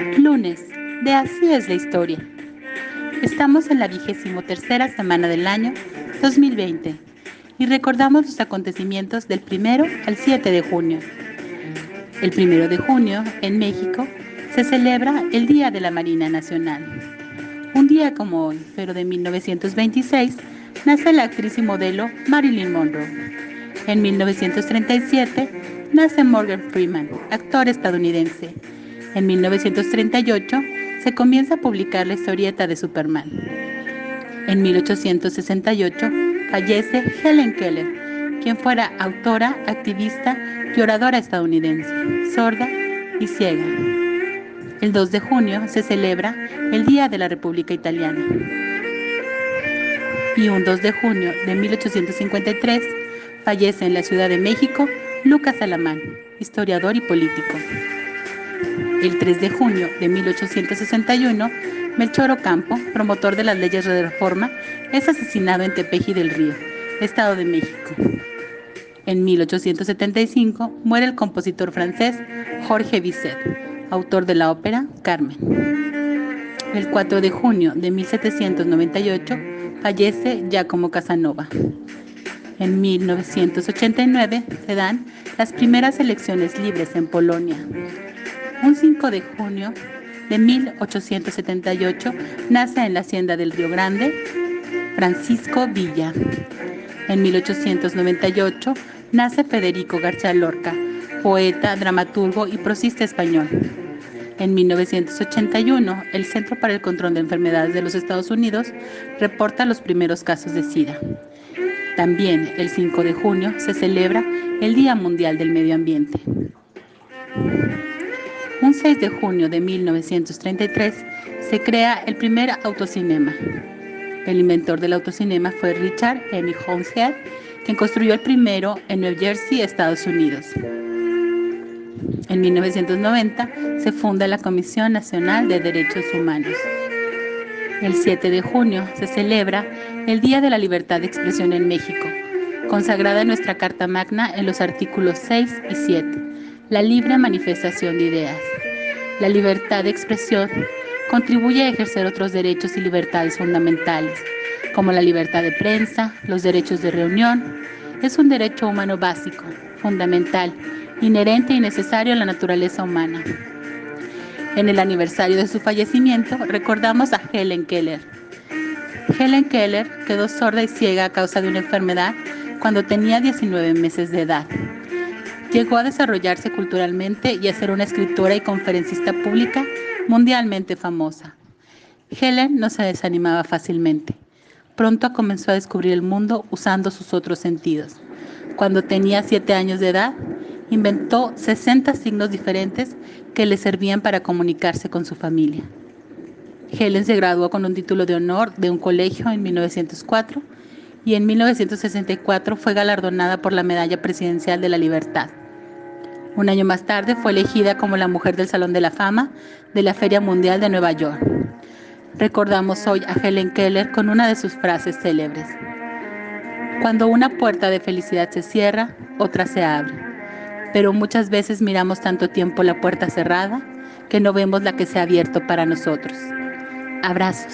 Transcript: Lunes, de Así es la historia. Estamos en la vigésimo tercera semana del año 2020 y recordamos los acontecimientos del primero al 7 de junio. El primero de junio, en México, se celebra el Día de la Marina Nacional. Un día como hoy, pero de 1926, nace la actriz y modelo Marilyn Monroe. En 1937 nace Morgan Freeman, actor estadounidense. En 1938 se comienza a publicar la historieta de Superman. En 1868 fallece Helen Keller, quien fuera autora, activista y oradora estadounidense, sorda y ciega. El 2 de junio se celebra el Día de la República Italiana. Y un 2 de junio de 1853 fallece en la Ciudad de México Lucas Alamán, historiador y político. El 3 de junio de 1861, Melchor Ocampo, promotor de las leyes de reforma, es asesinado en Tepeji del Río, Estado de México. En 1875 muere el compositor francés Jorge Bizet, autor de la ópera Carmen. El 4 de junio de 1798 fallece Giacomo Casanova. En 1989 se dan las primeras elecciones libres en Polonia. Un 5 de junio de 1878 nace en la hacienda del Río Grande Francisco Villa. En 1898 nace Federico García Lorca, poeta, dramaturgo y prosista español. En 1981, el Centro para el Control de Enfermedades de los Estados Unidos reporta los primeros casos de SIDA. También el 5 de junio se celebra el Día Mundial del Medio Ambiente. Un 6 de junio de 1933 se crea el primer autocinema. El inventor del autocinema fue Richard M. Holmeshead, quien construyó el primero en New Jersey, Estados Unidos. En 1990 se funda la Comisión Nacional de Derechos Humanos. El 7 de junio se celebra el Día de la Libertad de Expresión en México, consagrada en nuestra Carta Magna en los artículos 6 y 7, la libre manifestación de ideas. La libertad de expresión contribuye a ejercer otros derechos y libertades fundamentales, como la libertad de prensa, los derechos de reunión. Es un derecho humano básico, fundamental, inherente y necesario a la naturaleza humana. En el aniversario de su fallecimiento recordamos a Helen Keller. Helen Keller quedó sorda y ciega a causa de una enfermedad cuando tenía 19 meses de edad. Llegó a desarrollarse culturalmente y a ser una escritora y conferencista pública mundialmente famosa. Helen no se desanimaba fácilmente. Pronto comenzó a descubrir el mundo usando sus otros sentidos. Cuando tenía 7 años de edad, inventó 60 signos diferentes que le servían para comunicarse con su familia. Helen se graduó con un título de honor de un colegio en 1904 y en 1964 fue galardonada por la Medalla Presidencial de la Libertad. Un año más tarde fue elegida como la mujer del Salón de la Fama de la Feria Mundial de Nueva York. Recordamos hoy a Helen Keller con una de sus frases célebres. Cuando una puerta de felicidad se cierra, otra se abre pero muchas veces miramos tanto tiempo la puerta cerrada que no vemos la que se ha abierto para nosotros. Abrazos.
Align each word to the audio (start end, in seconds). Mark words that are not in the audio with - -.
Lunes, 0.00 0.66
de 1.04 1.12
Así 1.12 1.52
es 1.52 1.68
la 1.68 1.74
historia. 1.74 2.18
Estamos 3.22 3.70
en 3.70 3.80
la 3.80 3.86
vigésimo 3.86 4.40
tercera 4.40 4.88
semana 4.88 5.28
del 5.28 5.46
año 5.46 5.74
2020 6.22 6.94
y 7.58 7.66
recordamos 7.66 8.24
los 8.24 8.40
acontecimientos 8.40 9.28
del 9.28 9.40
primero 9.40 9.84
al 10.06 10.16
7 10.16 10.50
de 10.50 10.62
junio. 10.62 11.00
El 12.22 12.30
primero 12.30 12.66
de 12.66 12.78
junio, 12.78 13.22
en 13.42 13.58
México, 13.58 14.06
se 14.54 14.64
celebra 14.64 15.22
el 15.32 15.46
Día 15.46 15.70
de 15.70 15.82
la 15.82 15.90
Marina 15.90 16.30
Nacional. 16.30 16.82
Un 17.74 17.86
día 17.86 18.14
como 18.14 18.46
hoy, 18.46 18.58
pero 18.76 18.94
de 18.94 19.04
1926, 19.04 20.36
nace 20.86 21.12
la 21.12 21.24
actriz 21.24 21.58
y 21.58 21.62
modelo 21.62 22.08
Marilyn 22.26 22.72
Monroe. 22.72 23.06
En 23.86 24.00
1937 24.00 25.50
nace 25.92 26.24
Morgan 26.24 26.62
Freeman, 26.70 27.10
actor 27.30 27.68
estadounidense. 27.68 28.54
En 29.14 29.26
1938 29.26 30.56
se 31.02 31.14
comienza 31.14 31.54
a 31.54 31.56
publicar 31.56 32.06
la 32.06 32.14
historieta 32.14 32.66
de 32.66 32.76
Superman. 32.76 33.28
En 34.46 34.62
1868 34.62 36.10
fallece 36.50 37.04
Helen 37.22 37.54
Keller, 37.54 37.86
quien 38.40 38.56
fuera 38.56 38.92
autora, 38.98 39.56
activista 39.66 40.38
y 40.76 40.80
oradora 40.80 41.18
estadounidense, 41.18 41.90
sorda 42.34 42.68
y 43.18 43.26
ciega. 43.26 43.64
El 44.80 44.92
2 44.92 45.10
de 45.10 45.20
junio 45.20 45.62
se 45.66 45.82
celebra 45.82 46.34
el 46.72 46.86
Día 46.86 47.08
de 47.08 47.18
la 47.18 47.28
República 47.28 47.74
Italiana. 47.74 48.24
Y 50.36 50.48
un 50.48 50.64
2 50.64 50.82
de 50.82 50.92
junio 50.92 51.32
de 51.46 51.54
1853 51.56 52.82
fallece 53.44 53.86
en 53.86 53.94
la 53.94 54.02
Ciudad 54.02 54.28
de 54.28 54.38
México 54.38 54.86
Lucas 55.24 55.56
Alamán, 55.60 56.00
historiador 56.38 56.96
y 56.96 57.00
político. 57.00 57.58
El 59.02 59.18
3 59.18 59.40
de 59.40 59.48
junio 59.48 59.88
de 59.98 60.08
1861, 60.08 61.50
Melchor 61.96 62.30
Ocampo, 62.30 62.78
promotor 62.92 63.34
de 63.34 63.44
las 63.44 63.56
leyes 63.56 63.86
de 63.86 64.02
reforma, 64.02 64.50
es 64.92 65.08
asesinado 65.08 65.62
en 65.62 65.72
Tepeji 65.72 66.12
del 66.12 66.28
Río, 66.28 66.52
Estado 67.00 67.34
de 67.34 67.46
México. 67.46 67.94
En 69.06 69.24
1875 69.24 70.80
muere 70.84 71.06
el 71.06 71.14
compositor 71.14 71.72
francés 71.72 72.16
Jorge 72.68 73.00
Bizet, 73.00 73.38
autor 73.90 74.26
de 74.26 74.34
la 74.34 74.50
ópera 74.50 74.86
Carmen. 75.00 75.38
El 76.74 76.90
4 76.90 77.22
de 77.22 77.30
junio 77.30 77.72
de 77.74 77.90
1798 77.90 79.38
fallece 79.80 80.44
Giacomo 80.50 80.90
Casanova. 80.90 81.48
En 82.58 82.82
1989 82.82 84.42
se 84.66 84.74
dan 84.74 85.06
las 85.38 85.54
primeras 85.54 85.98
elecciones 86.00 86.58
libres 86.58 86.94
en 86.94 87.06
Polonia. 87.06 87.56
Un 88.62 88.76
5 88.76 89.10
de 89.10 89.22
junio 89.22 89.72
de 90.28 90.38
1878 90.38 92.12
nace 92.50 92.84
en 92.84 92.94
la 92.94 93.00
hacienda 93.00 93.36
del 93.36 93.52
Río 93.52 93.70
Grande 93.70 94.12
Francisco 94.96 95.66
Villa. 95.66 96.12
En 97.08 97.22
1898 97.22 98.74
nace 99.12 99.44
Federico 99.44 99.98
García 99.98 100.34
Lorca, 100.34 100.74
poeta, 101.22 101.74
dramaturgo 101.74 102.46
y 102.46 102.58
prosista 102.58 103.02
español. 103.02 103.48
En 104.38 104.52
1981, 104.52 106.02
el 106.12 106.24
Centro 106.26 106.58
para 106.60 106.74
el 106.74 106.82
Control 106.82 107.14
de 107.14 107.20
Enfermedades 107.20 107.72
de 107.72 107.82
los 107.82 107.94
Estados 107.94 108.30
Unidos 108.30 108.68
reporta 109.18 109.64
los 109.64 109.80
primeros 109.80 110.22
casos 110.22 110.52
de 110.52 110.64
SIDA. 110.64 110.98
También 111.96 112.52
el 112.58 112.68
5 112.68 113.02
de 113.04 113.14
junio 113.14 113.54
se 113.58 113.72
celebra 113.72 114.22
el 114.60 114.74
Día 114.74 114.94
Mundial 114.94 115.38
del 115.38 115.50
Medio 115.50 115.74
Ambiente. 115.74 116.20
Un 118.62 118.74
6 118.74 119.00
de 119.00 119.08
junio 119.08 119.48
de 119.48 119.58
1933 119.58 120.94
se 121.48 121.60
crea 121.60 122.02
el 122.06 122.14
primer 122.16 122.50
autocinema. 122.62 123.34
El 124.26 124.38
inventor 124.38 124.78
del 124.78 124.92
autocinema 124.92 125.50
fue 125.50 125.72
Richard 125.72 126.20
M. 126.30 126.52
Holmeshead, 126.66 127.14
quien 127.64 127.76
construyó 127.78 128.12
el 128.12 128.20
primero 128.20 128.78
en 128.88 129.00
New 129.00 129.16
Jersey, 129.18 129.62
Estados 129.62 130.06
Unidos. 130.06 130.46
En 132.28 132.42
1990 132.42 133.50
se 133.78 133.92
funda 133.92 134.28
la 134.28 134.36
Comisión 134.36 134.92
Nacional 134.92 135.48
de 135.48 135.58
Derechos 135.58 136.04
Humanos. 136.12 136.54
El 137.80 137.94
7 137.94 138.28
de 138.28 138.42
junio 138.42 138.86
se 138.94 139.06
celebra 139.06 139.66
el 140.06 140.20
Día 140.20 140.42
de 140.42 140.50
la 140.50 140.58
Libertad 140.58 141.00
de 141.00 141.06
Expresión 141.06 141.54
en 141.54 141.66
México, 141.66 142.06
consagrada 142.68 143.22
en 143.22 143.28
nuestra 143.28 143.56
Carta 143.56 143.86
Magna 143.86 144.30
en 144.34 144.44
los 144.44 144.60
artículos 144.60 145.18
6 145.18 145.62
y 145.70 145.74
7, 145.74 146.18
la 146.68 146.82
libre 146.82 147.16
manifestación 147.16 147.96
de 147.96 148.04
ideas. 148.04 148.49
La 149.20 149.28
libertad 149.28 149.84
de 149.84 149.90
expresión 149.90 150.48
contribuye 151.10 151.62
a 151.62 151.68
ejercer 151.68 152.06
otros 152.06 152.32
derechos 152.32 152.74
y 152.78 152.80
libertades 152.80 153.36
fundamentales, 153.36 154.18
como 154.74 154.92
la 154.92 155.02
libertad 155.02 155.42
de 155.42 155.52
prensa, 155.52 156.14
los 156.26 156.42
derechos 156.42 156.80
de 156.80 156.90
reunión. 156.90 157.60
Es 158.02 158.16
un 158.16 158.30
derecho 158.30 158.68
humano 158.68 158.96
básico, 158.96 159.44
fundamental, 159.76 160.54
inherente 161.02 161.52
y 161.52 161.60
necesario 161.60 162.14
a 162.14 162.16
la 162.16 162.24
naturaleza 162.24 162.82
humana. 162.82 163.22
En 164.56 164.70
el 164.70 164.78
aniversario 164.78 165.36
de 165.36 165.48
su 165.48 165.60
fallecimiento 165.60 166.38
recordamos 166.46 167.12
a 167.12 167.20
Helen 167.30 167.66
Keller. 167.66 168.00
Helen 169.18 169.44
Keller 169.44 169.86
quedó 170.06 170.28
sorda 170.28 170.62
y 170.62 170.68
ciega 170.68 171.04
a 171.04 171.10
causa 171.10 171.42
de 171.42 171.48
una 171.48 171.58
enfermedad 171.58 172.14
cuando 172.58 172.82
tenía 172.84 173.20
19 173.20 173.74
meses 173.74 174.10
de 174.10 174.22
edad. 174.22 174.46
Llegó 175.52 175.78
a 175.78 175.82
desarrollarse 175.82 176.52
culturalmente 176.52 177.40
y 177.42 177.48
a 177.48 177.54
ser 177.54 177.72
una 177.72 177.82
escritora 177.82 178.36
y 178.36 178.40
conferencista 178.40 179.12
pública 179.12 179.64
mundialmente 180.06 180.76
famosa. 180.76 181.34
Helen 182.08 182.56
no 182.56 182.70
se 182.70 182.84
desanimaba 182.84 183.42
fácilmente. 183.42 184.14
Pronto 184.76 185.12
comenzó 185.12 185.50
a 185.50 185.54
descubrir 185.54 185.92
el 185.92 186.02
mundo 186.02 186.46
usando 186.50 186.92
sus 186.92 187.12
otros 187.12 187.40
sentidos. 187.40 187.96
Cuando 188.54 188.82
tenía 188.82 189.24
7 189.24 189.52
años 189.54 189.80
de 189.80 189.88
edad, 189.88 190.14
inventó 190.70 191.32
60 191.34 191.94
signos 191.94 192.30
diferentes 192.30 192.96
que 193.34 193.44
le 193.44 193.56
servían 193.56 194.00
para 194.02 194.20
comunicarse 194.20 194.88
con 194.88 195.04
su 195.04 195.16
familia. 195.16 195.64
Helen 196.70 197.04
se 197.04 197.16
graduó 197.16 197.50
con 197.50 197.64
un 197.64 197.74
título 197.74 198.06
de 198.06 198.14
honor 198.14 198.54
de 198.54 198.70
un 198.70 198.78
colegio 198.78 199.28
en 199.30 199.42
1904 199.42 200.42
y 201.04 201.14
en 201.14 201.26
1964 201.26 202.56
fue 202.56 202.72
galardonada 202.72 203.42
por 203.42 203.52
la 203.52 203.64
Medalla 203.64 204.00
Presidencial 204.00 204.60
de 204.60 204.68
la 204.68 204.78
Libertad. 204.78 205.30
Un 206.40 206.48
año 206.48 206.64
más 206.64 206.84
tarde 206.84 207.16
fue 207.16 207.32
elegida 207.32 207.76
como 207.76 207.98
la 207.98 208.08
mujer 208.08 208.34
del 208.34 208.48
Salón 208.48 208.72
de 208.72 208.80
la 208.80 208.90
Fama 208.90 209.28
de 209.74 209.82
la 209.82 209.92
Feria 209.92 210.22
Mundial 210.22 210.58
de 210.58 210.70
Nueva 210.70 210.92
York. 210.92 211.20
Recordamos 212.16 212.86
hoy 212.86 213.02
a 213.06 213.12
Helen 213.12 213.50
Keller 213.50 213.92
con 213.92 214.08
una 214.08 214.26
de 214.26 214.34
sus 214.36 214.54
frases 214.54 214.96
célebres. 215.02 215.46
Cuando 216.80 217.08
una 217.08 217.28
puerta 217.28 217.68
de 217.68 217.78
felicidad 217.78 218.30
se 218.30 218.40
cierra, 218.40 218.96
otra 219.18 219.44
se 219.44 219.62
abre 219.62 219.92
pero 220.72 220.94
muchas 220.94 221.28
veces 221.28 221.60
miramos 221.60 222.00
tanto 222.00 222.30
tiempo 222.30 222.62
la 222.62 222.80
puerta 222.80 223.10
cerrada 223.10 223.60
que 224.08 224.20
no 224.20 224.32
vemos 224.32 224.62
la 224.62 224.72
que 224.72 224.86
se 224.86 224.98
ha 224.98 225.02
abierto 225.02 225.46
para 225.46 225.66
nosotros. 225.66 226.16
Abrazos. 227.02 227.52